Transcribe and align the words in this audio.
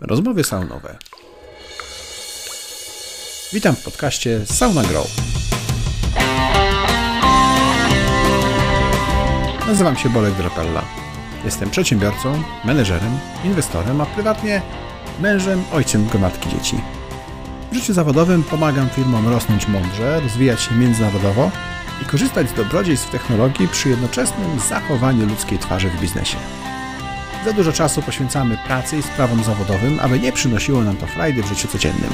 Rozmowy 0.00 0.44
saunowe. 0.44 0.96
Witam 3.52 3.76
w 3.76 3.84
podcaście 3.84 4.46
Sauna 4.46 4.82
Grow. 4.82 5.06
Nazywam 9.66 9.96
się 9.96 10.08
Bolek 10.08 10.34
Drapella. 10.34 10.82
Jestem 11.44 11.70
przedsiębiorcą, 11.70 12.42
menedżerem, 12.64 13.18
inwestorem, 13.44 14.00
a 14.00 14.06
prywatnie 14.06 14.62
mężem, 15.20 15.64
ojcem 15.72 16.06
gromadki 16.06 16.48
dzieci. 16.48 16.76
W 17.72 17.74
życiu 17.74 17.92
zawodowym 17.92 18.42
pomagam 18.42 18.88
firmom 18.88 19.28
rosnąć 19.28 19.68
mądrze, 19.68 20.20
rozwijać 20.20 20.60
się 20.60 20.74
międzynarodowo 20.74 21.50
i 22.02 22.04
korzystać 22.04 22.50
z 22.50 22.54
dobrodziejstw 22.54 23.10
technologii 23.10 23.68
przy 23.68 23.88
jednoczesnym 23.88 24.60
zachowaniu 24.60 25.26
ludzkiej 25.26 25.58
twarzy 25.58 25.88
w 25.88 26.00
biznesie. 26.00 26.36
Za 27.46 27.52
dużo 27.52 27.72
czasu 27.72 28.02
poświęcamy 28.02 28.58
pracy 28.66 28.98
i 28.98 29.02
sprawom 29.02 29.44
zawodowym, 29.44 30.00
aby 30.00 30.20
nie 30.20 30.32
przynosiło 30.32 30.84
nam 30.84 30.96
to 30.96 31.06
frajdy 31.06 31.42
w 31.42 31.46
życiu 31.46 31.68
codziennym. 31.68 32.10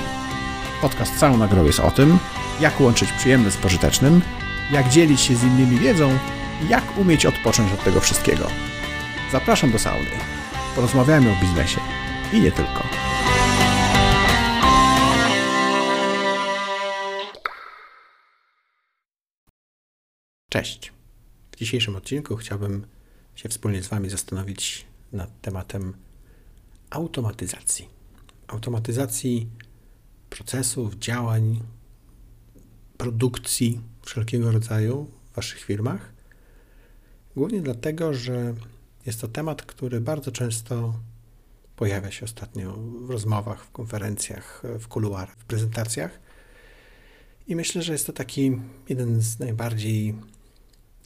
Podcast 0.80 1.18
Sauna 1.18 1.48
Grow 1.48 1.66
jest 1.66 1.80
o 1.80 1.90
tym, 1.90 2.18
jak 2.60 2.80
łączyć 2.80 3.12
przyjemne 3.12 3.50
z 3.50 3.56
pożytecznym, 3.56 4.22
jak 4.70 4.88
dzielić 4.88 5.20
się 5.20 5.36
z 5.36 5.44
innymi 5.44 5.78
wiedzą 5.78 6.18
i 6.64 6.68
jak 6.68 6.98
umieć 6.98 7.26
odpocząć 7.26 7.72
od 7.72 7.84
tego 7.84 8.00
wszystkiego. 8.00 8.46
Zapraszam 9.32 9.72
do 9.72 9.78
sauny. 9.78 10.10
Porozmawiajmy 10.74 11.30
o 11.30 11.40
biznesie 11.40 11.80
i 12.32 12.40
nie 12.40 12.52
tylko. 12.52 12.82
Cześć. 20.48 20.92
W 21.52 21.56
dzisiejszym 21.56 21.96
odcinku 21.96 22.36
chciałbym 22.36 22.86
się 23.34 23.48
wspólnie 23.48 23.82
z 23.82 23.88
Wami 23.88 24.10
zastanowić 24.10 24.91
nad 25.12 25.40
tematem 25.40 25.94
automatyzacji. 26.90 27.88
Automatyzacji 28.46 29.50
procesów, 30.30 30.94
działań, 30.94 31.60
produkcji 32.96 33.80
wszelkiego 34.02 34.52
rodzaju 34.52 35.10
w 35.32 35.36
Waszych 35.36 35.60
firmach. 35.60 36.12
Głównie 37.36 37.60
dlatego, 37.60 38.14
że 38.14 38.54
jest 39.06 39.20
to 39.20 39.28
temat, 39.28 39.62
który 39.62 40.00
bardzo 40.00 40.32
często 40.32 40.94
pojawia 41.76 42.10
się 42.10 42.24
ostatnio 42.24 42.72
w 42.76 43.10
rozmowach, 43.10 43.64
w 43.64 43.70
konferencjach, 43.70 44.62
w 44.78 44.88
kuluarach, 44.88 45.36
w 45.38 45.44
prezentacjach. 45.44 46.20
I 47.48 47.56
myślę, 47.56 47.82
że 47.82 47.92
jest 47.92 48.06
to 48.06 48.12
taki 48.12 48.58
jeden 48.88 49.20
z 49.20 49.38
najbardziej 49.38 50.14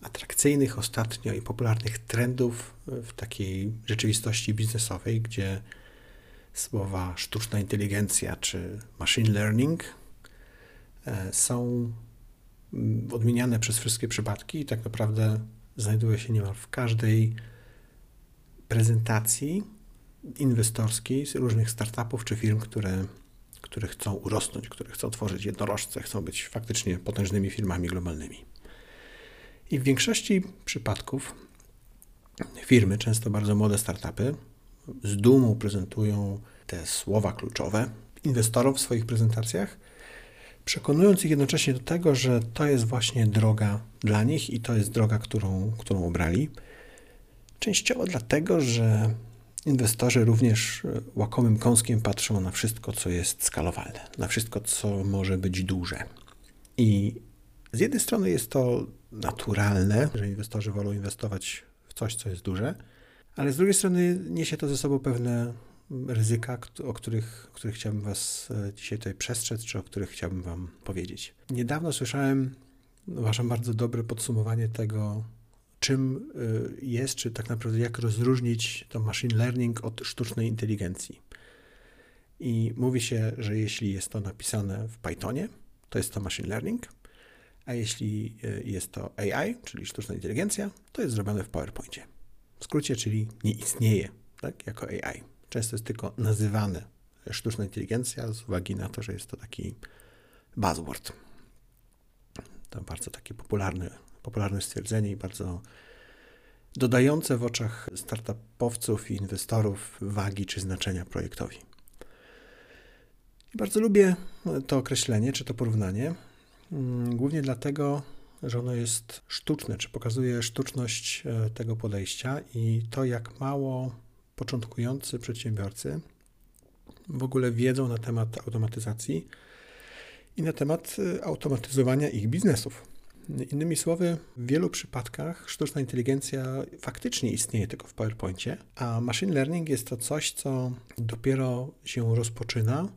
atrakcyjnych 0.02 0.78
ostatnio 0.78 1.32
i 1.32 1.42
popularnych 1.42 1.98
trendów 1.98 2.74
w 2.86 3.12
takiej 3.12 3.72
rzeczywistości 3.86 4.54
biznesowej, 4.54 5.20
gdzie 5.20 5.62
słowa 6.54 7.14
sztuczna 7.16 7.60
inteligencja 7.60 8.36
czy 8.36 8.78
machine 8.98 9.30
learning 9.30 9.84
e, 11.06 11.32
są 11.32 11.92
mm, 12.72 13.08
odmieniane 13.12 13.58
przez 13.58 13.78
wszystkie 13.78 14.08
przypadki 14.08 14.60
i 14.60 14.64
tak 14.64 14.84
naprawdę 14.84 15.40
znajduje 15.76 16.18
się 16.18 16.32
niemal 16.32 16.54
w 16.54 16.68
każdej 16.68 17.34
prezentacji 18.68 19.62
inwestorskiej 20.38 21.26
z 21.26 21.34
różnych 21.34 21.70
startupów 21.70 22.24
czy 22.24 22.36
firm, 22.36 22.60
które, 22.60 23.04
które 23.60 23.88
chcą 23.88 24.12
urosnąć, 24.14 24.68
które 24.68 24.92
chcą 24.92 25.10
tworzyć 25.10 25.44
jednorożce, 25.44 26.02
chcą 26.02 26.22
być 26.22 26.48
faktycznie 26.48 26.98
potężnymi 26.98 27.50
firmami 27.50 27.88
globalnymi. 27.88 28.44
I 29.70 29.78
w 29.78 29.82
większości 29.82 30.42
przypadków 30.64 31.34
firmy, 32.66 32.98
często 32.98 33.30
bardzo 33.30 33.54
młode 33.54 33.78
startupy, 33.78 34.34
z 35.04 35.16
dumą 35.16 35.54
prezentują 35.54 36.40
te 36.66 36.86
słowa 36.86 37.32
kluczowe 37.32 37.90
inwestorom 38.24 38.74
w 38.74 38.80
swoich 38.80 39.06
prezentacjach, 39.06 39.78
przekonując 40.64 41.24
ich 41.24 41.30
jednocześnie 41.30 41.72
do 41.72 41.80
tego, 41.80 42.14
że 42.14 42.40
to 42.54 42.66
jest 42.66 42.84
właśnie 42.84 43.26
droga 43.26 43.80
dla 44.00 44.22
nich 44.22 44.50
i 44.50 44.60
to 44.60 44.76
jest 44.76 44.90
droga, 44.90 45.18
którą, 45.18 45.72
którą 45.78 46.06
obrali. 46.06 46.50
Częściowo 47.58 48.04
dlatego, 48.06 48.60
że 48.60 49.14
inwestorzy 49.66 50.24
również 50.24 50.82
łakomym 51.14 51.58
kąskiem 51.58 52.00
patrzą 52.00 52.40
na 52.40 52.50
wszystko, 52.50 52.92
co 52.92 53.10
jest 53.10 53.44
skalowalne, 53.44 54.00
na 54.18 54.28
wszystko, 54.28 54.60
co 54.60 55.04
może 55.04 55.38
być 55.38 55.64
duże. 55.64 56.04
I 56.76 57.14
z 57.72 57.80
jednej 57.80 58.00
strony 58.00 58.30
jest 58.30 58.50
to 58.50 58.86
naturalne, 59.12 60.08
że 60.14 60.28
inwestorzy 60.28 60.72
wolą 60.72 60.92
inwestować 60.92 61.64
w 61.88 61.94
coś, 61.94 62.14
co 62.14 62.28
jest 62.28 62.42
duże, 62.42 62.74
ale 63.36 63.52
z 63.52 63.56
drugiej 63.56 63.74
strony 63.74 64.18
niesie 64.30 64.56
to 64.56 64.68
ze 64.68 64.76
sobą 64.76 64.98
pewne 64.98 65.52
ryzyka, 66.06 66.58
o 66.84 66.92
których, 66.92 67.48
o 67.52 67.54
których 67.54 67.76
chciałbym 67.76 68.02
Was 68.02 68.48
e, 68.50 68.72
dzisiaj 68.74 68.98
tutaj 68.98 69.14
przestrzec, 69.14 69.64
czy 69.64 69.78
o 69.78 69.82
których 69.82 70.10
chciałbym 70.10 70.42
Wam 70.42 70.68
powiedzieć. 70.84 71.34
Niedawno 71.50 71.92
słyszałem, 71.92 72.54
uważam, 73.08 73.48
bardzo 73.48 73.74
dobre 73.74 74.04
podsumowanie 74.04 74.68
tego, 74.68 75.24
czym 75.80 76.30
e, 76.34 76.86
jest, 76.86 77.14
czy 77.14 77.30
tak 77.30 77.48
naprawdę 77.48 77.78
jak 77.78 77.98
rozróżnić 77.98 78.86
to 78.88 79.00
machine 79.00 79.36
learning 79.36 79.84
od 79.84 80.00
sztucznej 80.04 80.48
inteligencji. 80.48 81.20
I 82.40 82.72
mówi 82.76 83.00
się, 83.00 83.32
że 83.38 83.58
jeśli 83.58 83.92
jest 83.92 84.08
to 84.08 84.20
napisane 84.20 84.88
w 84.88 84.98
Pythonie, 84.98 85.48
to 85.90 85.98
jest 85.98 86.14
to 86.14 86.20
machine 86.20 86.48
learning, 86.48 86.88
a 87.66 87.74
jeśli 87.74 88.36
e, 88.44 88.62
jest 88.62 88.92
to 88.92 89.12
AI, 89.16 89.56
czyli 89.64 89.86
sztuczna 89.86 90.14
inteligencja, 90.14 90.70
to 90.92 91.02
jest 91.02 91.14
zrobione 91.14 91.44
w 91.44 91.48
PowerPoincie. 91.48 92.06
W 92.60 92.64
skrócie, 92.64 92.96
czyli 92.96 93.28
nie 93.44 93.52
istnieje 93.52 94.08
tak, 94.40 94.66
jako 94.66 94.86
AI. 94.86 95.22
Często 95.48 95.76
jest 95.76 95.84
tylko 95.84 96.12
nazywane 96.18 96.84
sztuczna 97.30 97.64
inteligencja 97.64 98.32
z 98.32 98.42
uwagi 98.42 98.76
na 98.76 98.88
to, 98.88 99.02
że 99.02 99.12
jest 99.12 99.26
to 99.26 99.36
taki 99.36 99.74
buzzword. 100.56 101.12
To 102.70 102.80
bardzo 102.80 103.10
takie 103.10 103.34
popularne, 103.34 103.90
popularne 104.22 104.60
stwierdzenie 104.60 105.10
i 105.10 105.16
bardzo 105.16 105.62
dodające 106.76 107.36
w 107.36 107.44
oczach 107.44 107.90
startupowców 107.94 109.10
i 109.10 109.16
inwestorów 109.16 109.98
wagi 110.00 110.46
czy 110.46 110.60
znaczenia 110.60 111.04
projektowi. 111.04 111.56
I 113.54 113.56
bardzo 113.56 113.80
lubię 113.80 114.16
to 114.66 114.78
określenie, 114.78 115.32
czy 115.32 115.44
to 115.44 115.54
porównanie, 115.54 116.14
głównie 117.10 117.42
dlatego, 117.42 118.02
że 118.42 118.58
ono 118.58 118.74
jest 118.74 119.22
sztuczne, 119.28 119.76
czy 119.76 119.88
pokazuje 119.88 120.42
sztuczność 120.42 121.22
e, 121.26 121.50
tego 121.50 121.76
podejścia 121.76 122.40
i 122.54 122.82
to, 122.90 123.04
jak 123.04 123.40
mało 123.40 123.94
początkujący 124.36 125.18
przedsiębiorcy 125.18 126.00
w 127.08 127.22
ogóle 127.22 127.52
wiedzą 127.52 127.88
na 127.88 127.98
temat 127.98 128.38
automatyzacji 128.38 129.28
i 130.36 130.42
na 130.42 130.52
temat 130.52 130.96
e, 131.16 131.24
automatyzowania 131.24 132.08
ich 132.08 132.28
biznesów. 132.28 132.82
Innymi 133.52 133.76
słowy, 133.76 134.16
w 134.36 134.46
wielu 134.46 134.70
przypadkach 134.70 135.50
sztuczna 135.50 135.80
inteligencja 135.80 136.44
faktycznie 136.80 137.30
istnieje 137.30 137.66
tylko 137.66 137.86
w 137.86 137.94
PowerPoincie, 137.94 138.56
a 138.74 139.00
machine 139.00 139.32
learning 139.34 139.68
jest 139.68 139.86
to 139.86 139.96
coś, 139.96 140.32
co 140.32 140.72
dopiero 140.98 141.70
się 141.84 142.16
rozpoczyna 142.16 142.88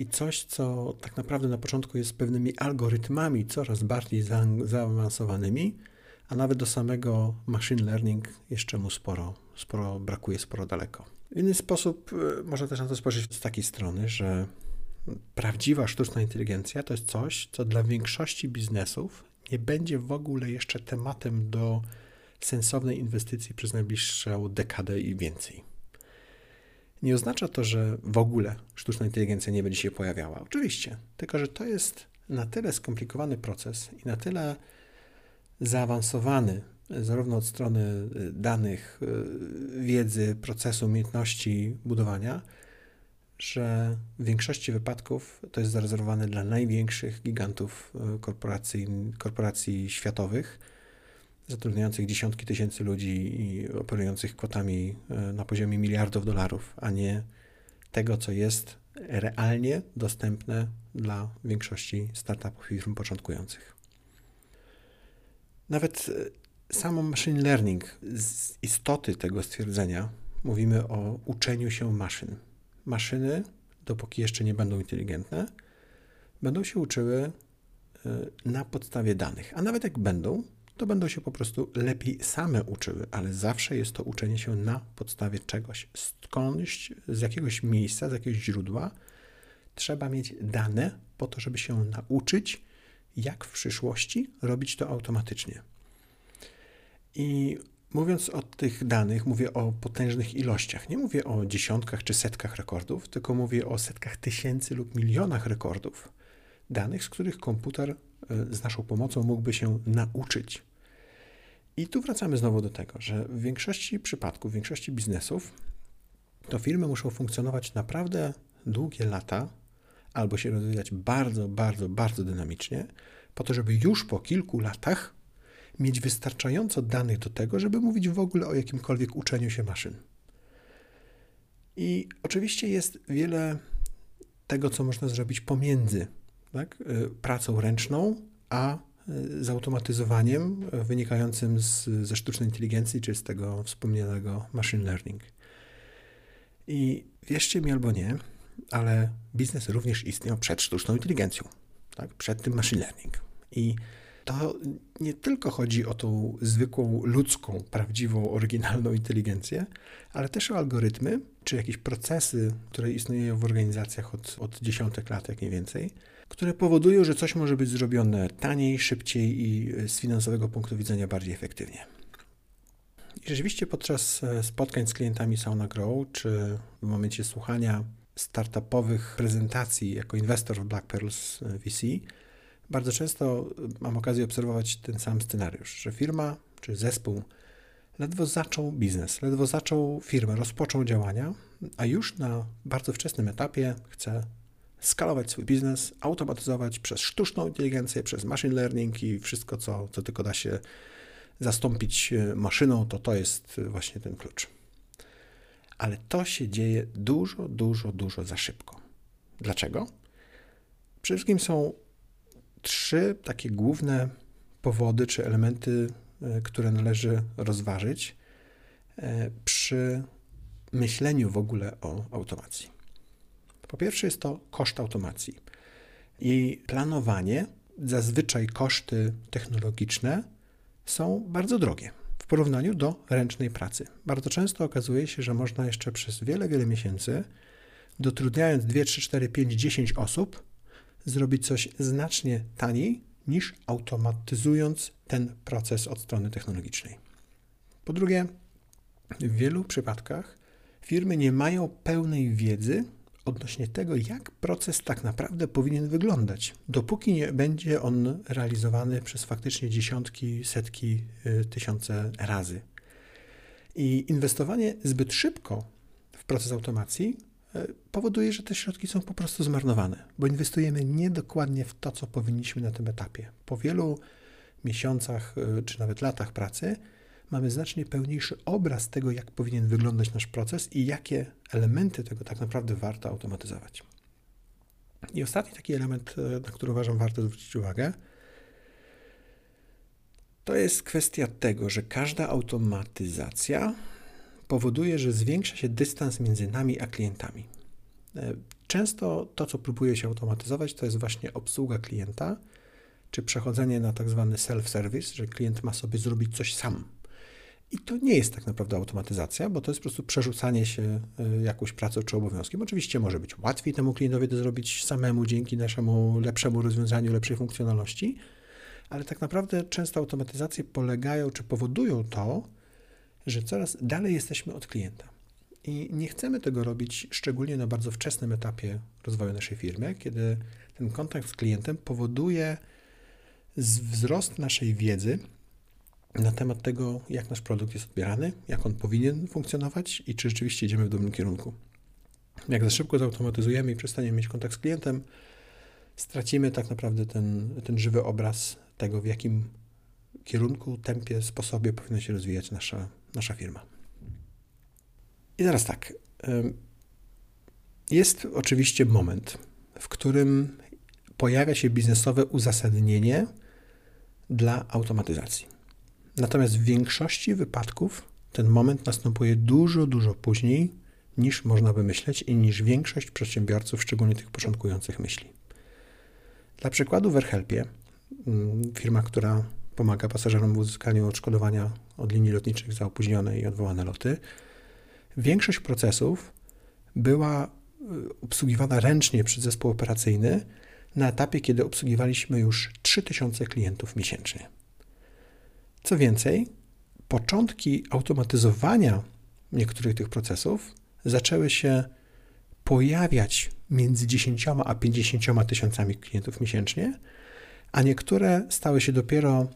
i 0.00 0.06
coś, 0.06 0.44
co 0.44 0.94
tak 1.00 1.16
naprawdę 1.16 1.48
na 1.48 1.58
początku 1.58 1.98
jest 1.98 2.12
pewnymi 2.12 2.58
algorytmami 2.58 3.46
coraz 3.46 3.82
bardziej 3.82 4.22
zaawansowanymi, 4.64 5.76
a 6.28 6.34
nawet 6.34 6.58
do 6.58 6.66
samego 6.66 7.34
machine 7.46 7.84
learning 7.84 8.28
jeszcze 8.50 8.78
mu 8.78 8.90
sporo, 8.90 9.34
sporo 9.56 10.00
brakuje, 10.00 10.38
sporo 10.38 10.66
daleko. 10.66 11.04
W 11.34 11.36
inny 11.36 11.54
sposób 11.54 12.10
e, 12.12 12.42
można 12.42 12.66
też 12.66 12.78
na 12.80 12.86
to 12.86 12.96
spojrzeć 12.96 13.34
z 13.34 13.40
takiej 13.40 13.64
strony, 13.64 14.08
że 14.08 14.46
prawdziwa 15.34 15.86
sztuczna 15.86 16.22
inteligencja 16.22 16.82
to 16.82 16.94
jest 16.94 17.06
coś, 17.06 17.48
co 17.52 17.64
dla 17.64 17.82
większości 17.82 18.48
biznesów 18.48 19.24
nie 19.52 19.58
będzie 19.58 19.98
w 19.98 20.12
ogóle 20.12 20.50
jeszcze 20.50 20.80
tematem 20.80 21.50
do 21.50 21.82
sensownej 22.40 22.98
inwestycji 22.98 23.54
przez 23.54 23.72
najbliższą 23.72 24.48
dekadę 24.48 25.00
i 25.00 25.16
więcej. 25.16 25.69
Nie 27.02 27.14
oznacza 27.14 27.48
to, 27.48 27.64
że 27.64 27.98
w 28.02 28.18
ogóle 28.18 28.56
sztuczna 28.74 29.06
inteligencja 29.06 29.52
nie 29.52 29.62
będzie 29.62 29.78
się 29.78 29.90
pojawiała. 29.90 30.40
Oczywiście, 30.40 30.96
tylko 31.16 31.38
że 31.38 31.48
to 31.48 31.64
jest 31.64 32.06
na 32.28 32.46
tyle 32.46 32.72
skomplikowany 32.72 33.38
proces 33.38 33.90
i 34.04 34.08
na 34.08 34.16
tyle 34.16 34.56
zaawansowany, 35.60 36.60
zarówno 36.90 37.36
od 37.36 37.44
strony 37.44 37.80
y, 38.16 38.32
danych, 38.32 39.00
y, 39.02 39.80
wiedzy, 39.80 40.36
procesu, 40.42 40.86
umiejętności 40.86 41.76
budowania, 41.84 42.42
że 43.38 43.96
w 44.18 44.24
większości 44.24 44.72
wypadków 44.72 45.40
to 45.52 45.60
jest 45.60 45.72
zarezerwowane 45.72 46.26
dla 46.26 46.44
największych 46.44 47.22
gigantów 47.22 47.92
y, 48.16 48.18
korporacji, 48.18 48.86
korporacji 49.18 49.90
światowych 49.90 50.58
zatrudniających 51.50 52.06
dziesiątki 52.06 52.46
tysięcy 52.46 52.84
ludzi 52.84 53.40
i 53.40 53.68
operujących 53.68 54.36
kwotami 54.36 54.96
e, 55.10 55.32
na 55.32 55.44
poziomie 55.44 55.78
miliardów 55.78 56.24
dolarów, 56.24 56.74
a 56.76 56.90
nie 56.90 57.22
tego, 57.92 58.16
co 58.16 58.32
jest 58.32 58.76
realnie 58.94 59.82
dostępne 59.96 60.66
dla 60.94 61.30
większości 61.44 62.08
startupów 62.12 62.72
i 62.72 62.80
firm 62.80 62.94
początkujących. 62.94 63.76
Nawet 65.68 66.10
e, 66.70 66.74
samo 66.74 67.02
machine 67.02 67.42
learning, 67.42 67.98
z 68.02 68.58
istoty 68.62 69.16
tego 69.16 69.42
stwierdzenia, 69.42 70.08
mówimy 70.44 70.88
o 70.88 71.18
uczeniu 71.24 71.70
się 71.70 71.92
maszyn. 71.92 72.36
maszyny, 72.84 73.42
dopóki 73.86 74.22
jeszcze 74.22 74.44
nie 74.44 74.54
będą 74.54 74.78
inteligentne, 74.78 75.46
będą 76.42 76.64
się 76.64 76.80
uczyły 76.80 77.32
y, 78.06 78.10
na 78.44 78.64
podstawie 78.64 79.14
danych. 79.14 79.52
A 79.56 79.62
nawet 79.62 79.84
jak 79.84 79.98
będą, 79.98 80.42
to 80.80 80.86
będą 80.86 81.08
się 81.08 81.20
po 81.20 81.32
prostu 81.32 81.70
lepiej 81.74 82.18
same 82.22 82.64
uczyły, 82.64 83.06
ale 83.10 83.32
zawsze 83.32 83.76
jest 83.76 83.92
to 83.92 84.02
uczenie 84.02 84.38
się 84.38 84.56
na 84.56 84.80
podstawie 84.96 85.38
czegoś, 85.38 85.88
skądś, 85.94 86.92
z 87.08 87.20
jakiegoś 87.20 87.62
miejsca, 87.62 88.08
z 88.08 88.12
jakiegoś 88.12 88.42
źródła. 88.42 88.90
Trzeba 89.74 90.08
mieć 90.08 90.34
dane 90.40 90.98
po 91.18 91.26
to, 91.26 91.40
żeby 91.40 91.58
się 91.58 91.84
nauczyć, 91.84 92.62
jak 93.16 93.44
w 93.44 93.52
przyszłości 93.52 94.30
robić 94.42 94.76
to 94.76 94.88
automatycznie. 94.88 95.62
I 97.14 97.58
mówiąc 97.92 98.28
o 98.28 98.42
tych 98.42 98.86
danych, 98.86 99.26
mówię 99.26 99.52
o 99.52 99.72
potężnych 99.72 100.34
ilościach. 100.34 100.88
Nie 100.88 100.98
mówię 100.98 101.24
o 101.24 101.46
dziesiątkach 101.46 102.04
czy 102.04 102.14
setkach 102.14 102.56
rekordów, 102.56 103.08
tylko 103.08 103.34
mówię 103.34 103.66
o 103.66 103.78
setkach 103.78 104.16
tysięcy 104.16 104.74
lub 104.74 104.94
milionach 104.94 105.46
rekordów 105.46 106.12
danych, 106.70 107.04
z 107.04 107.08
których 107.08 107.38
komputer 107.38 107.90
e, 107.90 107.96
z 108.54 108.62
naszą 108.62 108.82
pomocą 108.82 109.22
mógłby 109.22 109.52
się 109.52 109.78
nauczyć. 109.86 110.69
I 111.80 111.88
tu 111.88 112.00
wracamy 112.00 112.36
znowu 112.36 112.62
do 112.62 112.70
tego, 112.70 112.94
że 112.98 113.24
w 113.24 113.40
większości 113.40 114.00
przypadków, 114.00 114.50
w 114.50 114.54
większości 114.54 114.92
biznesów, 114.92 115.52
to 116.48 116.58
firmy 116.58 116.86
muszą 116.86 117.10
funkcjonować 117.10 117.74
naprawdę 117.74 118.34
długie 118.66 119.06
lata, 119.06 119.48
albo 120.12 120.36
się 120.36 120.50
rozwijać 120.50 120.90
bardzo, 120.90 121.48
bardzo, 121.48 121.88
bardzo 121.88 122.24
dynamicznie, 122.24 122.86
po 123.34 123.44
to, 123.44 123.54
żeby 123.54 123.74
już 123.74 124.04
po 124.04 124.18
kilku 124.18 124.60
latach 124.60 125.14
mieć 125.78 126.00
wystarczająco 126.00 126.82
danych 126.82 127.18
do 127.18 127.30
tego, 127.30 127.60
żeby 127.60 127.80
mówić 127.80 128.08
w 128.08 128.18
ogóle 128.18 128.46
o 128.46 128.54
jakimkolwiek 128.54 129.16
uczeniu 129.16 129.50
się 129.50 129.62
maszyn. 129.62 129.96
I 131.76 132.08
oczywiście 132.22 132.68
jest 132.68 132.98
wiele 133.08 133.58
tego, 134.46 134.70
co 134.70 134.84
można 134.84 135.08
zrobić 135.08 135.40
pomiędzy 135.40 136.06
tak, 136.52 136.80
y, 136.80 137.10
pracą 137.22 137.60
ręczną, 137.60 138.16
a 138.50 138.78
zautomatyzowaniem 139.40 140.70
wynikającym 140.72 141.60
z, 141.60 141.84
ze 141.84 142.16
sztucznej 142.16 142.48
inteligencji, 142.48 143.00
czy 143.00 143.14
z 143.14 143.22
tego 143.22 143.62
wspomnianego 143.62 144.46
machine 144.52 144.84
learning. 144.84 145.22
I 146.66 147.04
wierzcie 147.26 147.60
mi 147.60 147.72
albo 147.72 147.92
nie, 147.92 148.16
ale 148.70 149.10
biznes 149.36 149.68
również 149.68 150.06
istniał 150.06 150.36
przed 150.36 150.62
sztuczną 150.62 150.94
inteligencją, 150.94 151.48
tak? 151.96 152.14
przed 152.14 152.42
tym 152.42 152.54
machine 152.54 152.80
learning. 152.80 153.20
I 153.52 153.74
to 154.24 154.54
nie 155.00 155.14
tylko 155.14 155.50
chodzi 155.50 155.86
o 155.86 155.94
tą 155.94 156.38
zwykłą 156.40 157.02
ludzką, 157.04 157.64
prawdziwą, 157.70 158.30
oryginalną 158.30 158.92
inteligencję, 158.92 159.66
ale 160.12 160.28
też 160.28 160.50
o 160.50 160.56
algorytmy, 160.56 161.20
czy 161.44 161.56
jakieś 161.56 161.76
procesy, 161.76 162.54
które 162.70 162.92
istnieją 162.92 163.36
w 163.36 163.44
organizacjach 163.44 164.14
od, 164.14 164.36
od 164.38 164.60
dziesiątek 164.60 165.10
lat, 165.10 165.28
jak 165.28 165.42
nie 165.42 165.50
więcej, 165.50 165.90
które 166.30 166.54
powodują, 166.54 167.04
że 167.04 167.14
coś 167.14 167.34
może 167.34 167.56
być 167.56 167.68
zrobione 167.68 168.28
taniej, 168.28 168.78
szybciej 168.78 169.40
i 169.40 169.72
z 169.88 170.00
finansowego 170.00 170.48
punktu 170.48 170.76
widzenia 170.76 171.06
bardziej 171.06 171.34
efektywnie. 171.34 171.86
I 173.26 173.28
rzeczywiście 173.28 173.66
podczas 173.66 174.24
e, 174.24 174.42
spotkań 174.42 174.86
z 174.86 174.94
klientami 174.94 175.36
Sauna 175.36 175.68
Grow, 175.68 176.12
czy 176.12 176.58
w 176.82 176.86
momencie 176.86 177.24
słuchania 177.24 177.84
startupowych 178.16 179.14
prezentacji 179.16 179.94
jako 179.94 180.16
inwestor 180.16 180.60
w 180.60 180.64
Black 180.64 180.86
Pearls 180.86 181.42
e, 181.42 181.58
VC, 181.58 181.86
bardzo 182.70 182.92
często 182.92 183.46
mam 183.80 183.96
okazję 183.96 184.24
obserwować 184.24 184.76
ten 184.76 184.98
sam 184.98 185.20
scenariusz, 185.20 185.82
że 185.82 185.92
firma 185.92 186.36
czy 186.60 186.76
zespół 186.76 187.22
ledwo 187.98 188.26
zaczął 188.26 188.72
biznes, 188.72 189.22
ledwo 189.22 189.46
zaczął 189.46 190.00
firmę, 190.04 190.36
rozpoczął 190.36 190.84
działania, 190.84 191.34
a 191.76 191.86
już 191.86 192.18
na 192.18 192.46
bardzo 192.64 192.92
wczesnym 192.92 193.28
etapie 193.28 193.74
chce 193.88 194.22
skalować 194.80 195.30
swój 195.30 195.44
biznes, 195.44 195.94
automatyzować 196.00 196.78
przez 196.78 197.00
sztuczną 197.00 197.46
inteligencję, 197.46 198.02
przez 198.02 198.24
machine 198.24 198.54
learning 198.54 199.02
i 199.02 199.18
wszystko, 199.18 199.56
co, 199.56 199.88
co 199.92 200.02
tylko 200.02 200.22
da 200.22 200.34
się 200.34 200.58
zastąpić 201.40 202.12
e, 202.12 202.34
maszyną, 202.34 202.86
to 202.86 202.98
to 202.98 203.14
jest 203.14 203.60
właśnie 203.68 204.00
ten 204.00 204.16
klucz. 204.16 204.46
Ale 205.78 205.98
to 206.08 206.24
się 206.24 206.48
dzieje 206.48 206.86
dużo, 206.94 207.48
dużo, 207.48 207.92
dużo 207.92 208.24
za 208.24 208.36
szybko. 208.36 208.80
Dlaczego? 209.40 209.86
Przede 211.02 211.16
wszystkim 211.16 211.40
są 211.40 211.72
trzy 212.62 213.16
takie 213.24 213.50
główne 213.50 214.08
powody 214.62 215.06
czy 215.06 215.26
elementy, 215.26 215.86
e, 216.22 216.40
które 216.40 216.70
należy 216.70 217.22
rozważyć 217.36 218.16
e, 218.98 219.30
przy 219.44 220.02
myśleniu 220.72 221.30
w 221.30 221.36
ogóle 221.36 221.80
o 221.80 222.04
automacji. 222.10 222.79
Po 223.70 223.76
pierwsze 223.76 224.06
jest 224.06 224.20
to 224.20 224.40
koszt 224.50 224.80
automacji. 224.80 225.34
Jej 226.20 226.56
planowanie, 226.56 227.46
zazwyczaj 227.78 228.46
koszty 228.46 229.12
technologiczne 229.30 230.22
są 230.86 231.24
bardzo 231.28 231.58
drogie 231.58 231.90
w 232.18 232.26
porównaniu 232.26 232.74
do 232.74 233.04
ręcznej 233.10 233.50
pracy. 233.50 233.86
Bardzo 234.06 234.30
często 234.30 234.64
okazuje 234.64 235.06
się, 235.06 235.22
że 235.22 235.34
można 235.34 235.66
jeszcze 235.66 235.92
przez 235.92 236.24
wiele, 236.24 236.48
wiele 236.48 236.66
miesięcy, 236.66 237.24
dotrudniając 238.00 238.64
2, 238.64 238.84
3, 238.84 239.00
4, 239.00 239.28
5, 239.28 239.52
10 239.52 239.92
osób, 239.92 240.42
zrobić 241.04 241.46
coś 241.46 241.68
znacznie 241.78 242.44
taniej 242.56 243.00
niż 243.26 243.54
automatyzując 243.66 244.92
ten 245.06 245.34
proces 245.44 245.88
od 245.88 245.98
strony 245.98 246.30
technologicznej. 246.30 246.98
Po 247.84 247.92
drugie, 247.92 248.26
w 249.20 249.32
wielu 249.36 249.64
przypadkach 249.64 250.38
firmy 250.82 251.16
nie 251.16 251.32
mają 251.32 251.68
pełnej 251.68 252.34
wiedzy 252.34 252.84
odnośnie 253.24 253.68
tego, 253.68 253.96
jak 253.96 254.30
proces 254.30 254.80
tak 254.84 255.04
naprawdę 255.04 255.48
powinien 255.48 255.88
wyglądać, 255.88 256.54
dopóki 256.68 257.12
nie 257.12 257.32
będzie 257.32 257.82
on 257.82 258.22
realizowany 258.28 259.02
przez 259.02 259.24
faktycznie 259.24 259.70
dziesiątki, 259.70 260.44
setki, 260.44 261.04
y, 261.26 261.44
tysiące 261.44 262.12
razy. 262.18 262.60
I 263.76 264.04
inwestowanie 264.08 264.74
zbyt 264.84 265.12
szybko 265.12 265.64
w 266.12 266.24
proces 266.24 266.52
automacji 266.52 267.30
E, 267.54 267.66
powoduje, 267.92 268.32
że 268.32 268.42
te 268.42 268.54
środki 268.54 268.86
są 268.86 269.00
po 269.00 269.14
prostu 269.14 269.44
zmarnowane, 269.44 270.04
bo 270.18 270.26
inwestujemy 270.26 270.84
niedokładnie 270.84 271.64
w 271.64 271.74
to, 271.74 271.92
co 271.92 272.06
powinniśmy 272.06 272.62
na 272.62 272.70
tym 272.70 272.88
etapie. 272.88 273.30
Po 273.46 273.56
wielu 273.56 273.98
miesiącach 274.64 275.34
e, 275.58 275.62
czy 275.62 275.80
nawet 275.80 276.02
latach 276.02 276.32
pracy 276.32 276.76
mamy 277.30 277.50
znacznie 277.50 277.84
pełniejszy 277.84 278.36
obraz 278.44 278.88
tego, 278.88 279.10
jak 279.10 279.30
powinien 279.30 279.66
wyglądać 279.66 280.14
nasz 280.14 280.26
proces 280.26 280.72
i 280.72 280.86
jakie 280.86 281.26
elementy 281.52 282.04
tego 282.04 282.24
tak 282.24 282.40
naprawdę 282.40 282.74
warto 282.74 283.08
automatyzować. 283.08 283.82
I 285.14 285.22
ostatni 285.22 285.56
taki 285.56 285.74
element, 285.74 286.14
e, 286.18 286.40
na 286.40 286.50
który 286.50 286.72
uważam 286.72 286.98
warto 286.98 287.22
zwrócić 287.22 287.56
uwagę, 287.56 287.92
to 290.44 290.54
jest 290.54 290.82
kwestia 290.82 291.26
tego, 291.26 291.70
że 291.70 291.82
każda 291.82 292.28
automatyzacja 292.28 293.74
powoduje, 294.48 294.98
że 294.98 295.12
zwiększa 295.12 295.56
się 295.56 295.68
dystans 295.68 296.20
między 296.20 296.50
nami 296.50 296.80
a 296.80 296.86
klientami. 296.86 297.44
E, 298.16 298.34
często 298.66 299.28
to, 299.34 299.46
co 299.46 299.58
próbuje 299.58 299.96
się 299.96 300.08
automatyzować, 300.08 300.74
to 300.74 300.84
jest 300.84 300.98
właśnie 300.98 301.34
obsługa 301.34 301.78
klienta, 301.78 302.36
czy 303.10 303.22
przechodzenie 303.22 303.80
na 303.80 303.92
tak 303.92 304.10
zwany 304.10 304.36
self-service, 304.36 305.14
że 305.14 305.26
klient 305.26 305.62
ma 305.62 305.72
sobie 305.72 305.98
zrobić 305.98 306.36
coś 306.36 306.54
sam. 306.54 306.84
I 307.72 307.78
to 307.78 307.96
nie 307.96 308.16
jest 308.16 308.34
tak 308.34 308.46
naprawdę 308.46 308.76
automatyzacja, 308.76 309.50
bo 309.50 309.60
to 309.60 309.70
jest 309.70 309.80
po 309.80 309.82
prostu 309.82 310.02
przerzucanie 310.02 310.66
się 310.66 311.00
e, 311.18 311.42
jakąś 311.42 311.72
pracą 311.72 312.02
czy 312.02 312.16
obowiązkiem. 312.16 312.62
Oczywiście 312.62 313.00
może 313.00 313.20
być 313.20 313.38
łatwiej 313.38 313.74
temu 313.74 313.94
klientowi 313.94 314.28
to 314.28 314.36
zrobić 314.36 314.84
samemu 314.84 315.26
dzięki 315.26 315.56
naszemu 315.56 316.20
lepszemu 316.20 316.62
rozwiązaniu, 316.62 317.12
lepszej 317.12 317.36
funkcjonalności, 317.36 318.16
ale 318.88 319.04
tak 319.04 319.20
naprawdę 319.20 319.64
często 319.64 320.00
automatyzacje 320.00 320.64
polegają 320.64 321.30
czy 321.30 321.42
powodują 321.42 322.04
to, 322.04 322.48
że 323.26 323.42
coraz 323.42 323.76
dalej 323.82 324.14
jesteśmy 324.14 324.54
od 324.54 324.66
klienta. 324.66 325.08
I 325.64 325.88
nie 325.92 326.08
chcemy 326.08 326.40
tego 326.40 326.64
robić 326.64 327.06
szczególnie 327.10 327.56
na 327.56 327.66
bardzo 327.66 327.90
wczesnym 327.90 328.32
etapie 328.32 328.78
rozwoju 329.06 329.32
naszej 329.32 329.56
firmy, 329.56 329.94
kiedy 329.94 330.36
ten 330.74 330.90
kontakt 330.90 331.28
z 331.28 331.32
klientem 331.32 331.76
powoduje 331.76 332.56
wzrost 333.56 334.38
naszej 334.38 334.74
wiedzy 334.74 335.18
na 336.14 336.32
temat 336.32 336.62
tego, 336.62 337.00
jak 337.10 337.30
nasz 337.30 337.40
produkt 337.40 337.74
jest 337.74 337.86
odbierany, 337.86 338.32
jak 338.48 338.66
on 338.66 338.74
powinien 338.74 339.26
funkcjonować 339.26 340.02
i 340.06 340.14
czy 340.14 340.28
rzeczywiście 340.30 340.66
idziemy 340.66 340.84
w 340.84 340.88
dobrym 340.88 341.12
kierunku. 341.12 341.54
Jak 342.48 342.64
za 342.64 342.70
szybko 342.70 342.98
zautomatyzujemy 342.98 343.72
i 343.72 343.76
przestaniemy 343.76 344.16
mieć 344.16 344.28
kontakt 344.28 344.54
z 344.54 344.58
klientem, 344.58 345.02
stracimy 345.96 346.50
tak 346.50 346.70
naprawdę 346.70 347.06
ten, 347.06 347.54
ten 347.64 347.78
żywy 347.78 348.04
obraz 348.04 348.56
tego, 348.78 349.00
w 349.00 349.06
jakim 349.06 349.44
kierunku, 350.24 350.78
tempie, 350.78 351.22
sposobie 351.22 351.72
powinna 351.72 352.00
się 352.00 352.12
rozwijać 352.12 352.50
nasza, 352.50 352.88
nasza 353.14 353.34
firma. 353.34 353.66
I 355.38 355.42
teraz 355.42 355.64
tak. 355.64 355.92
Jest 357.90 358.26
oczywiście 358.34 358.84
moment, 358.84 359.38
w 359.80 359.88
którym 359.88 360.58
pojawia 361.16 361.54
się 361.54 361.70
biznesowe 361.70 362.24
uzasadnienie 362.24 363.26
dla 364.30 364.68
automatyzacji. 364.68 365.49
Natomiast 366.20 366.58
w 366.58 366.62
większości 366.62 367.34
wypadków 367.34 368.02
ten 368.32 368.48
moment 368.48 368.86
następuje 368.86 369.36
dużo, 369.36 369.86
dużo 369.86 370.14
później 370.14 370.74
niż 371.18 371.44
można 371.44 371.72
by 371.72 371.82
myśleć 371.82 372.22
i 372.22 372.34
niż 372.34 372.62
większość 372.62 373.10
przedsiębiorców, 373.10 373.82
szczególnie 373.82 374.14
tych 374.14 374.30
początkujących, 374.30 374.98
myśli. 374.98 375.28
Dla 376.58 376.70
przykładu 376.70 377.10
w 377.10 377.16
mm, 378.26 378.74
firma, 378.74 379.02
która 379.02 379.44
pomaga 379.76 380.08
pasażerom 380.08 380.54
w 380.54 380.58
uzyskaniu 380.58 381.08
odszkodowania 381.08 381.70
od 381.96 382.12
linii 382.12 382.32
lotniczych 382.32 382.72
za 382.72 382.84
opóźnione 382.86 383.38
i 383.38 383.46
odwołane 383.46 383.84
loty, 383.84 384.16
większość 385.16 385.60
procesów 385.60 386.32
była 386.96 387.44
y, 387.46 387.48
obsługiwana 388.22 388.80
ręcznie 388.80 389.24
przez 389.24 389.44
zespół 389.44 389.70
operacyjny 389.70 390.46
na 390.96 391.08
etapie, 391.08 391.40
kiedy 391.40 391.64
obsługiwaliśmy 391.64 392.40
już 392.40 392.72
3000 392.82 393.46
klientów 393.46 393.96
miesięcznie. 393.96 394.59
Co 395.82 395.98
więcej, 395.98 396.46
początki 397.08 397.84
automatyzowania 397.90 399.02
niektórych 399.52 399.94
tych 399.94 400.08
procesów 400.08 400.74
zaczęły 401.04 401.50
się 401.50 401.84
pojawiać 402.64 403.50
między 403.70 404.06
10 404.06 404.48
a 404.48 404.74
50 404.74 405.46
tysiącami 405.46 405.94
klientów 405.94 406.40
miesięcznie, 406.40 406.98
a 407.72 407.82
niektóre 407.82 408.46
stały 408.50 408.80
się 408.80 408.92
dopiero 408.92 409.48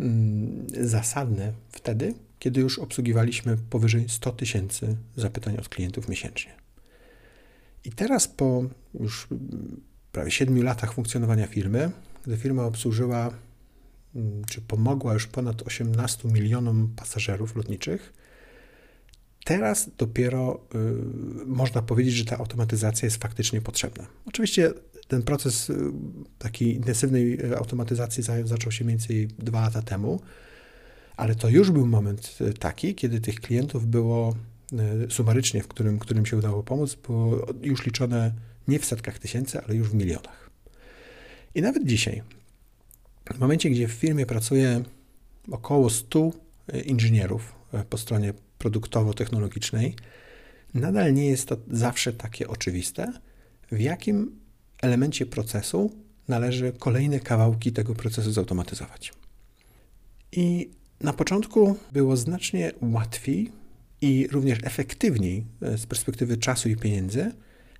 mm, 0.00 0.66
zasadne 0.80 1.52
wtedy, 1.68 2.14
kiedy 2.38 2.60
już 2.60 2.78
obsługiwaliśmy 2.78 3.56
powyżej 3.56 4.08
100 4.08 4.32
tysięcy 4.32 4.96
zapytań 5.16 5.56
od 5.56 5.68
klientów 5.68 6.08
miesięcznie. 6.08 6.52
I 7.84 7.92
teraz 7.92 8.28
po 8.28 8.64
już 9.00 9.28
prawie 10.12 10.30
7 10.30 10.62
latach 10.62 10.94
funkcjonowania 10.94 11.46
firmy, 11.46 11.90
gdy 12.26 12.36
firma 12.36 12.64
obsłużyła 12.64 13.30
czy 14.50 14.60
pomogła 14.60 15.14
już 15.14 15.26
ponad 15.26 15.62
18 15.62 16.28
milionom 16.28 16.92
pasażerów 16.96 17.56
lotniczych, 17.56 18.12
teraz 19.44 19.90
dopiero 19.98 20.60
y, 20.74 21.46
można 21.46 21.82
powiedzieć, 21.82 22.14
że 22.14 22.24
ta 22.24 22.38
automatyzacja 22.38 23.06
jest 23.06 23.22
faktycznie 23.22 23.60
potrzebna. 23.60 24.06
Oczywiście 24.26 24.72
ten 25.08 25.22
proces 25.22 25.70
y, 25.70 25.92
takiej 26.38 26.74
intensywnej 26.74 27.46
y, 27.46 27.56
automatyzacji 27.56 28.22
zaczął 28.44 28.72
się 28.72 28.84
mniej 28.84 28.96
więcej 28.96 29.28
dwa 29.38 29.60
lata 29.60 29.82
temu, 29.82 30.20
ale 31.16 31.34
to 31.34 31.48
już 31.48 31.70
był 31.70 31.86
moment 31.86 32.38
taki, 32.58 32.94
kiedy 32.94 33.20
tych 33.20 33.40
klientów 33.40 33.86
było 33.86 34.34
sumarycznie, 35.08 35.62
w 35.62 35.68
którym, 35.68 35.98
którym 35.98 36.26
się 36.26 36.36
udało 36.36 36.62
pomóc, 36.62 36.94
było 36.94 37.46
już 37.62 37.86
liczone 37.86 38.32
nie 38.68 38.78
w 38.78 38.84
setkach 38.84 39.18
tysięcy, 39.18 39.60
ale 39.60 39.74
już 39.74 39.88
w 39.88 39.94
milionach. 39.94 40.50
I 41.54 41.62
nawet 41.62 41.84
dzisiaj, 41.84 42.22
w 43.32 43.38
momencie, 43.38 43.70
gdzie 43.70 43.88
w 43.88 43.92
firmie 43.92 44.26
pracuje 44.26 44.82
około 45.50 45.90
100 45.90 46.32
y, 46.74 46.80
inżynierów 46.80 47.54
po 47.90 47.98
stronie 47.98 48.34
produktowo-technologicznej, 48.58 49.94
nadal 50.74 51.14
nie 51.14 51.26
jest 51.26 51.48
to 51.48 51.56
zawsze 51.70 52.12
takie 52.12 52.48
oczywiste, 52.48 53.12
w 53.72 53.80
jakim 53.80 54.40
elemencie 54.82 55.26
procesu 55.26 55.90
należy 56.28 56.72
kolejne 56.78 57.20
kawałki 57.20 57.72
tego 57.72 57.94
procesu 57.94 58.32
zautomatyzować. 58.32 59.12
I 60.32 60.70
na 61.00 61.12
początku 61.12 61.76
było 61.92 62.16
znacznie 62.16 62.72
łatwiej 62.80 63.52
i 64.00 64.28
również 64.30 64.58
efektywniej 64.62 65.44
e, 65.62 65.78
z 65.78 65.86
perspektywy 65.86 66.36
czasu 66.36 66.68
i 66.68 66.76
pieniędzy 66.76 67.32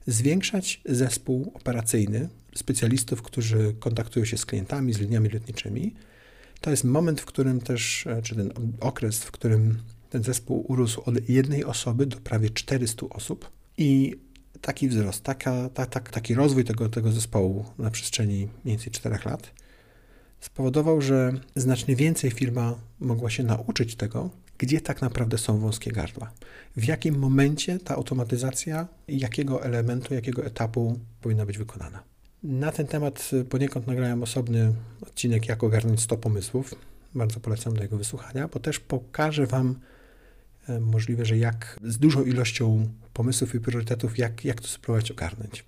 zwiększać 0.07 0.81
zespół 0.85 1.53
operacyjny 1.55 2.29
specjalistów, 2.55 3.23
którzy 3.23 3.75
kontaktują 3.81 4.25
się 4.25 4.37
z 4.37 4.47
klientami, 4.47 4.93
z 4.93 4.99
liniami 4.99 5.29
lotniczymi. 5.29 5.95
To 6.61 6.71
jest 6.71 6.85
moment, 6.85 7.21
w 7.21 7.25
którym 7.25 7.61
też, 7.61 8.07
e, 8.07 8.23
czy 8.23 8.35
ten 8.35 8.53
okres, 8.81 9.25
w 9.25 9.31
którym 9.31 9.79
ten 10.11 10.23
zespół 10.23 10.65
urósł 10.69 11.03
od 11.07 11.29
jednej 11.29 11.65
osoby 11.65 12.07
do 12.07 12.17
prawie 12.17 12.51
400 12.51 13.07
osób 13.11 13.51
i 13.79 14.17
taki 14.61 14.89
wzrost, 14.89 15.23
taka, 15.23 15.69
ta, 15.69 15.87
ta, 15.87 16.01
taki 16.01 16.35
rozwój 16.35 16.65
tego, 16.65 16.89
tego 16.89 17.13
zespołu 17.13 17.65
na 17.79 17.91
przestrzeni 17.91 18.37
mniej 18.65 18.77
więcej 18.77 18.93
4 18.93 19.19
lat 19.25 19.51
spowodował, 20.41 21.01
że 21.01 21.33
znacznie 21.57 21.97
więcej 21.97 22.31
firma 22.31 22.75
mogła 23.01 23.31
się 23.31 23.43
nauczyć 23.43 23.97
tego, 23.97 24.31
gdzie 24.59 24.81
tak 24.81 25.03
naprawdę 25.03 25.39
są 25.39 25.59
wąskie 25.59 25.93
gardła. 25.93 26.31
W 26.77 26.85
jakim 26.85 27.19
momencie 27.19 27.79
ta 27.79 27.95
automatyzacja, 27.95 28.89
jakiego 29.09 29.65
elementu, 29.65 30.15
jakiego 30.15 30.45
etapu 30.45 30.99
powinna 31.21 31.47
być 31.47 31.59
wykonana. 31.59 32.14
Na 32.45 32.73
ten 32.73 32.87
temat 32.87 33.31
poniekąd 33.49 33.87
nagrałem 33.87 34.23
osobny 34.23 34.73
odcinek, 35.03 35.49
jak 35.49 35.65
ogarnąć 35.65 36.01
100 36.01 36.17
pomysłów. 36.17 36.75
Bardzo 37.15 37.41
polecam 37.41 37.75
do 37.75 37.83
jego 37.83 37.97
wysłuchania, 37.99 38.49
bo 38.49 38.61
też 38.61 38.81
pokażę 38.81 39.47
Wam 39.47 39.79
e, 40.69 40.81
możliwe, 40.81 41.25
że 41.25 41.39
jak 41.39 41.81
z 41.85 41.99
dużą 41.99 42.25
ilością 42.25 42.89
pomysłów 43.13 43.55
i 43.55 43.61
priorytetów, 43.61 44.19
jak, 44.19 44.45
jak 44.45 44.61
to 44.61 44.69
spróbować 44.69 45.11
ogarnąć. 45.11 45.65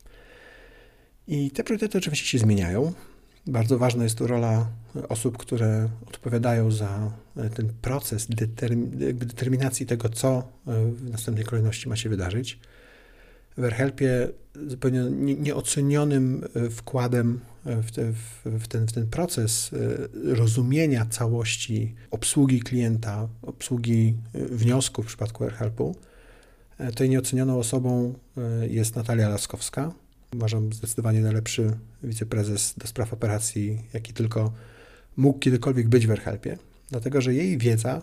I 1.29 1.51
te 1.51 1.65
priorytety 1.65 1.99
oczywiście 1.99 2.27
się 2.27 2.39
zmieniają. 2.39 2.93
Bardzo 3.47 3.79
ważna 3.79 4.05
jest 4.05 4.19
tu 4.19 4.27
rola 4.27 4.67
osób, 5.09 5.39
które 5.39 5.89
odpowiadają 6.07 6.71
za 6.71 7.11
e, 7.37 7.51
ten 7.51 7.73
proces 7.83 8.27
determinacji 8.27 9.87
tego, 9.87 10.09
co 10.09 10.39
e, 10.39 10.43
w 10.93 11.11
następnej 11.11 11.45
kolejności 11.45 11.89
ma 11.89 11.97
się 11.97 12.09
wydarzyć. 12.09 12.59
W 13.59 13.65
AirHelpie 13.65 14.29
zupełnie 14.67 15.01
nieocenionym 15.39 16.45
e, 16.55 16.71
wkładem 16.71 17.41
w, 17.65 17.91
te, 17.91 18.13
w, 18.59 18.69
ten, 18.69 18.87
w 18.87 18.93
ten 18.93 19.07
proces 19.07 19.71
rozumienia 20.25 21.07
całości 21.07 21.95
obsługi 22.11 22.61
klienta, 22.61 23.29
obsługi 23.43 24.15
wniosków 24.35 25.05
w 25.05 25.09
przypadku 25.09 25.45
AirHelpu, 25.45 25.97
tej 26.95 27.11
nieocenioną 27.11 27.59
osobą 27.59 28.15
jest 28.69 28.97
Natalia 28.97 29.29
Laskowska, 29.29 29.93
Uważam 30.35 30.73
zdecydowanie 30.73 31.21
najlepszy 31.21 31.79
wiceprezes 32.03 32.75
do 32.79 32.87
spraw 32.87 33.13
operacji, 33.13 33.83
jaki 33.93 34.13
tylko 34.13 34.53
mógł 35.17 35.39
kiedykolwiek 35.39 35.89
być 35.89 36.07
w 36.07 36.11
AirHelpie, 36.11 36.59
dlatego 36.91 37.21
że 37.21 37.35
jej 37.35 37.59
wiedza 37.59 38.03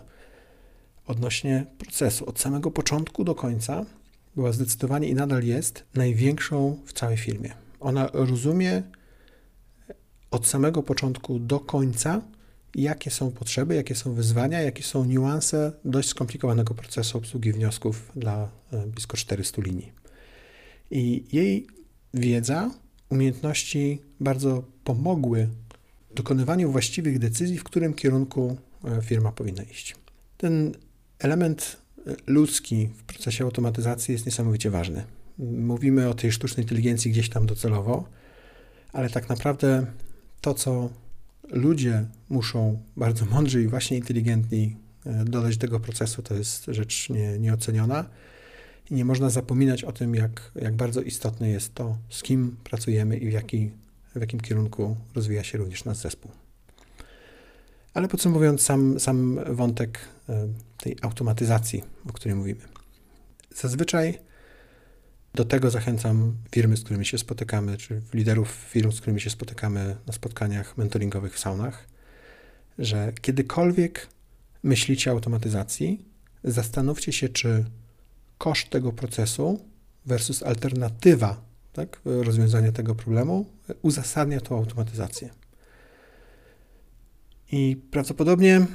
odnośnie 1.07 1.65
procesu 1.77 2.29
od 2.29 2.39
samego 2.39 2.71
początku 2.71 3.23
do 3.23 3.35
końca 3.35 3.85
była 4.35 4.51
zdecydowanie 4.51 5.07
i 5.07 5.15
nadal 5.15 5.43
jest 5.43 5.83
największą 5.93 6.79
w 6.85 6.93
całej 6.93 7.17
firmie. 7.17 7.53
Ona 7.79 8.09
rozumie 8.13 8.83
od 10.31 10.47
samego 10.47 10.83
początku 10.83 11.39
do 11.39 11.59
końca, 11.59 12.21
jakie 12.75 13.11
są 13.11 13.31
potrzeby, 13.31 13.75
jakie 13.75 13.95
są 13.95 14.13
wyzwania, 14.13 14.61
jakie 14.61 14.83
są 14.83 15.05
niuanse 15.05 15.71
dość 15.85 16.09
skomplikowanego 16.09 16.73
procesu 16.73 17.17
obsługi 17.17 17.51
wniosków 17.51 18.11
dla 18.15 18.49
e, 18.71 18.87
blisko 18.87 19.17
400 19.17 19.61
linii. 19.61 19.91
I 20.91 21.25
jej 21.31 21.67
wiedza, 22.13 22.71
umiejętności 23.09 24.01
bardzo 24.19 24.63
pomogły 24.83 25.49
w 26.11 26.13
dokonywaniu 26.13 26.71
właściwych 26.71 27.19
decyzji, 27.19 27.57
w 27.57 27.63
którym 27.63 27.93
kierunku 27.93 28.57
e, 28.85 29.01
firma 29.01 29.31
powinna 29.31 29.63
iść. 29.63 29.95
Ten 30.37 30.75
element 31.19 31.82
ludzki 32.27 32.89
w 32.97 33.03
procesie 33.03 33.43
automatyzacji 33.43 34.11
jest 34.11 34.25
niesamowicie 34.25 34.69
ważny. 34.69 35.03
Mówimy 35.39 36.09
o 36.09 36.13
tej 36.13 36.31
sztucznej 36.31 36.63
inteligencji 36.63 37.11
gdzieś 37.11 37.29
tam 37.29 37.45
docelowo, 37.45 38.09
ale 38.93 39.09
tak 39.09 39.29
naprawdę 39.29 39.85
to, 40.41 40.53
co 40.53 40.89
ludzie 41.49 42.05
muszą 42.29 42.79
bardzo 42.97 43.25
mądrzy 43.25 43.63
i 43.63 43.67
właśnie 43.67 43.97
inteligentni 43.97 44.75
e, 45.05 45.25
dodać 45.25 45.57
do 45.57 45.61
tego 45.61 45.79
procesu, 45.79 46.21
to 46.21 46.35
jest 46.35 46.65
rzecz 46.67 47.09
nie, 47.09 47.39
nieoceniona. 47.39 48.05
I 48.91 48.93
nie 48.93 49.05
można 49.05 49.29
zapominać 49.29 49.83
o 49.83 49.91
tym, 49.91 50.15
jak, 50.15 50.51
jak 50.55 50.75
bardzo 50.75 51.01
istotne 51.01 51.49
jest 51.49 51.75
to, 51.75 51.97
z 52.09 52.23
kim 52.23 52.57
pracujemy 52.63 53.17
i 53.17 53.29
w, 53.29 53.31
jaki, 53.31 53.71
w 54.15 54.19
jakim 54.21 54.39
kierunku 54.39 54.97
rozwija 55.15 55.43
się 55.43 55.57
również 55.57 55.85
nasz 55.85 55.97
zespół. 55.97 56.31
Ale 57.93 58.07
podsumowując 58.07 58.61
sam, 58.61 58.99
sam 58.99 59.39
wątek 59.49 59.99
e, 60.29 60.47
tej 60.83 60.97
automatyzacji, 61.01 61.83
o 62.09 62.13
której 62.13 62.35
mówimy. 62.35 62.61
Zazwyczaj 63.55 64.19
do 65.33 65.45
tego 65.45 65.69
zachęcam 65.69 66.37
firmy, 66.51 66.77
z 66.77 66.83
którymi 66.83 67.05
się 67.05 67.17
spotykamy, 67.17 67.77
czy 67.77 68.01
liderów 68.13 68.49
firm, 68.49 68.91
z 68.91 69.01
którymi 69.01 69.21
się 69.21 69.29
spotykamy 69.29 69.95
na 70.07 70.13
spotkaniach 70.13 70.77
mentoringowych 70.77 71.35
w 71.35 71.39
saunach, 71.39 71.87
że 72.79 73.13
kiedykolwiek 73.21 74.07
myślicie 74.63 75.11
o 75.11 75.13
automatyzacji, 75.13 76.05
zastanówcie 76.43 77.13
się, 77.13 77.29
czy 77.29 77.65
koszt 78.37 78.69
tego 78.69 78.91
procesu 78.93 79.65
versus 80.05 80.43
alternatywa 80.43 81.41
tak, 81.73 82.01
rozwiązania 82.05 82.71
tego 82.71 82.95
problemu 82.95 83.45
uzasadnia 83.81 84.41
tą 84.41 84.57
automatyzację. 84.57 85.29
I 87.51 87.77
prawdopodobnie 87.91 88.67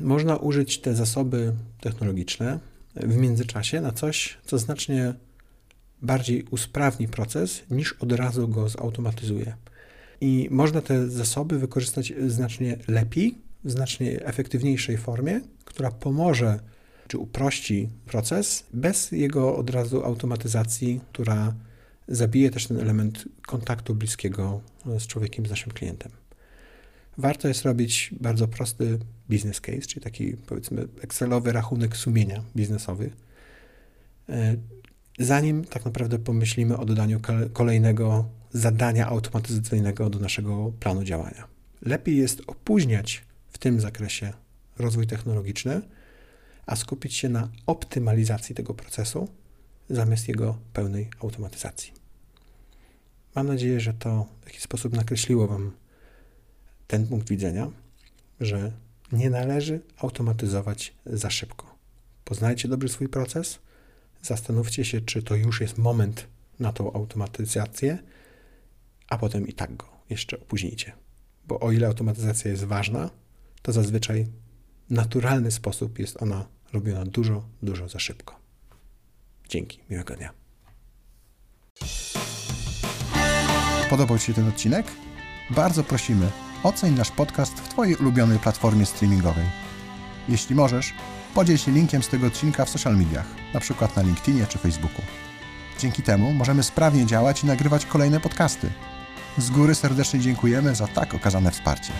można 0.00 0.36
użyć 0.36 0.78
te 0.80 0.94
zasoby 0.94 1.52
technologiczne 1.80 2.58
w 2.96 3.16
międzyczasie 3.16 3.80
na 3.80 3.92
coś, 3.92 4.38
co 4.44 4.58
znacznie 4.58 5.14
bardziej 6.02 6.44
usprawni 6.50 7.08
proces, 7.08 7.62
niż 7.70 7.92
od 7.92 8.12
razu 8.12 8.48
go 8.48 8.68
zautomatyzuje. 8.68 9.56
I 10.20 10.48
można 10.50 10.80
te 10.80 11.10
zasoby 11.10 11.58
wykorzystać 11.58 12.12
znacznie 12.26 12.78
lepiej, 12.88 13.38
w 13.64 13.70
znacznie 13.70 14.24
efektywniejszej 14.24 14.96
formie, 14.96 15.40
która 15.64 15.90
pomoże 15.90 16.60
czy 17.08 17.18
uprości 17.18 17.88
proces 18.06 18.66
bez 18.72 19.12
jego 19.12 19.56
od 19.56 19.70
razu 19.70 20.04
automatyzacji, 20.04 21.00
która 21.12 21.54
zabije 22.08 22.50
też 22.50 22.66
ten 22.66 22.80
element 22.80 23.24
kontaktu 23.46 23.94
bliskiego 23.94 24.60
z 24.98 25.06
człowiekiem, 25.06 25.46
z 25.46 25.50
naszym 25.50 25.72
klientem. 25.72 26.12
Warto 27.18 27.48
jest 27.48 27.62
robić 27.62 28.10
bardzo 28.20 28.48
prosty 28.48 28.98
business 29.28 29.60
case, 29.60 29.80
czyli 29.80 30.00
taki 30.04 30.36
powiedzmy 30.36 30.88
Excelowy 31.00 31.52
rachunek 31.52 31.96
sumienia 31.96 32.42
biznesowy, 32.56 33.10
e, 34.28 34.56
zanim 35.18 35.64
tak 35.64 35.84
naprawdę 35.84 36.18
pomyślimy 36.18 36.76
o 36.76 36.84
dodaniu 36.84 37.20
kolejnego 37.52 38.28
zadania 38.52 39.06
automatyzacyjnego 39.06 40.10
do 40.10 40.18
naszego 40.18 40.72
planu 40.80 41.04
działania. 41.04 41.48
Lepiej 41.82 42.16
jest 42.16 42.42
opóźniać 42.46 43.24
w 43.48 43.58
tym 43.58 43.80
zakresie 43.80 44.32
rozwój 44.78 45.06
technologiczny, 45.06 45.82
a 46.66 46.76
skupić 46.76 47.14
się 47.14 47.28
na 47.28 47.48
optymalizacji 47.66 48.54
tego 48.54 48.74
procesu 48.74 49.28
zamiast 49.90 50.28
jego 50.28 50.58
pełnej 50.72 51.10
automatyzacji. 51.20 51.92
Mam 53.34 53.46
nadzieję, 53.46 53.80
że 53.80 53.94
to 53.94 54.26
w 54.42 54.46
jakiś 54.46 54.62
sposób 54.62 54.92
nakreśliło 54.92 55.46
Wam 55.46 55.72
ten 56.86 57.06
punkt 57.06 57.28
widzenia, 57.28 57.70
że 58.40 58.72
nie 59.12 59.30
należy 59.30 59.80
automatyzować 59.96 60.94
za 61.06 61.30
szybko. 61.30 61.76
Poznajcie 62.24 62.68
dobrze 62.68 62.88
swój 62.88 63.08
proces, 63.08 63.58
zastanówcie 64.22 64.84
się, 64.84 65.00
czy 65.00 65.22
to 65.22 65.34
już 65.34 65.60
jest 65.60 65.78
moment 65.78 66.26
na 66.60 66.72
tą 66.72 66.92
automatyzację, 66.92 67.98
a 69.08 69.18
potem 69.18 69.48
i 69.48 69.52
tak 69.52 69.76
go 69.76 69.86
jeszcze 70.10 70.40
opóźnijcie. 70.40 70.92
Bo 71.46 71.60
o 71.60 71.72
ile 71.72 71.86
automatyzacja 71.86 72.50
jest 72.50 72.64
ważna, 72.64 73.10
to 73.62 73.72
zazwyczaj 73.72 74.26
w 74.88 74.90
naturalny 74.90 75.50
sposób 75.50 75.98
jest 75.98 76.22
ona 76.22 76.46
robiona 76.72 77.04
dużo, 77.04 77.44
dużo 77.62 77.88
za 77.88 77.98
szybko. 77.98 78.40
Dzięki, 79.48 79.80
miłego 79.90 80.16
dnia. 80.16 80.30
Podobał 83.90 84.18
Ci 84.18 84.26
się 84.26 84.34
ten 84.34 84.48
odcinek? 84.48 84.86
Bardzo 85.50 85.84
prosimy, 85.84 86.30
oceń 86.66 86.94
nasz 86.94 87.10
podcast 87.10 87.60
w 87.60 87.68
Twojej 87.68 87.96
ulubionej 87.96 88.38
platformie 88.38 88.86
streamingowej. 88.86 89.44
Jeśli 90.28 90.54
możesz, 90.54 90.94
podziel 91.34 91.56
się 91.58 91.72
linkiem 91.72 92.02
z 92.02 92.08
tego 92.08 92.26
odcinka 92.26 92.64
w 92.64 92.70
social 92.70 92.96
mediach, 92.96 93.26
np. 93.54 93.88
na 93.96 94.02
LinkedInie 94.02 94.46
czy 94.46 94.58
Facebooku. 94.58 95.02
Dzięki 95.78 96.02
temu 96.02 96.32
możemy 96.32 96.62
sprawnie 96.62 97.06
działać 97.06 97.42
i 97.42 97.46
nagrywać 97.46 97.86
kolejne 97.86 98.20
podcasty. 98.20 98.70
Z 99.38 99.50
góry 99.50 99.74
serdecznie 99.74 100.20
dziękujemy 100.20 100.74
za 100.74 100.86
tak 100.86 101.14
okazane 101.14 101.50
wsparcie. 101.50 101.92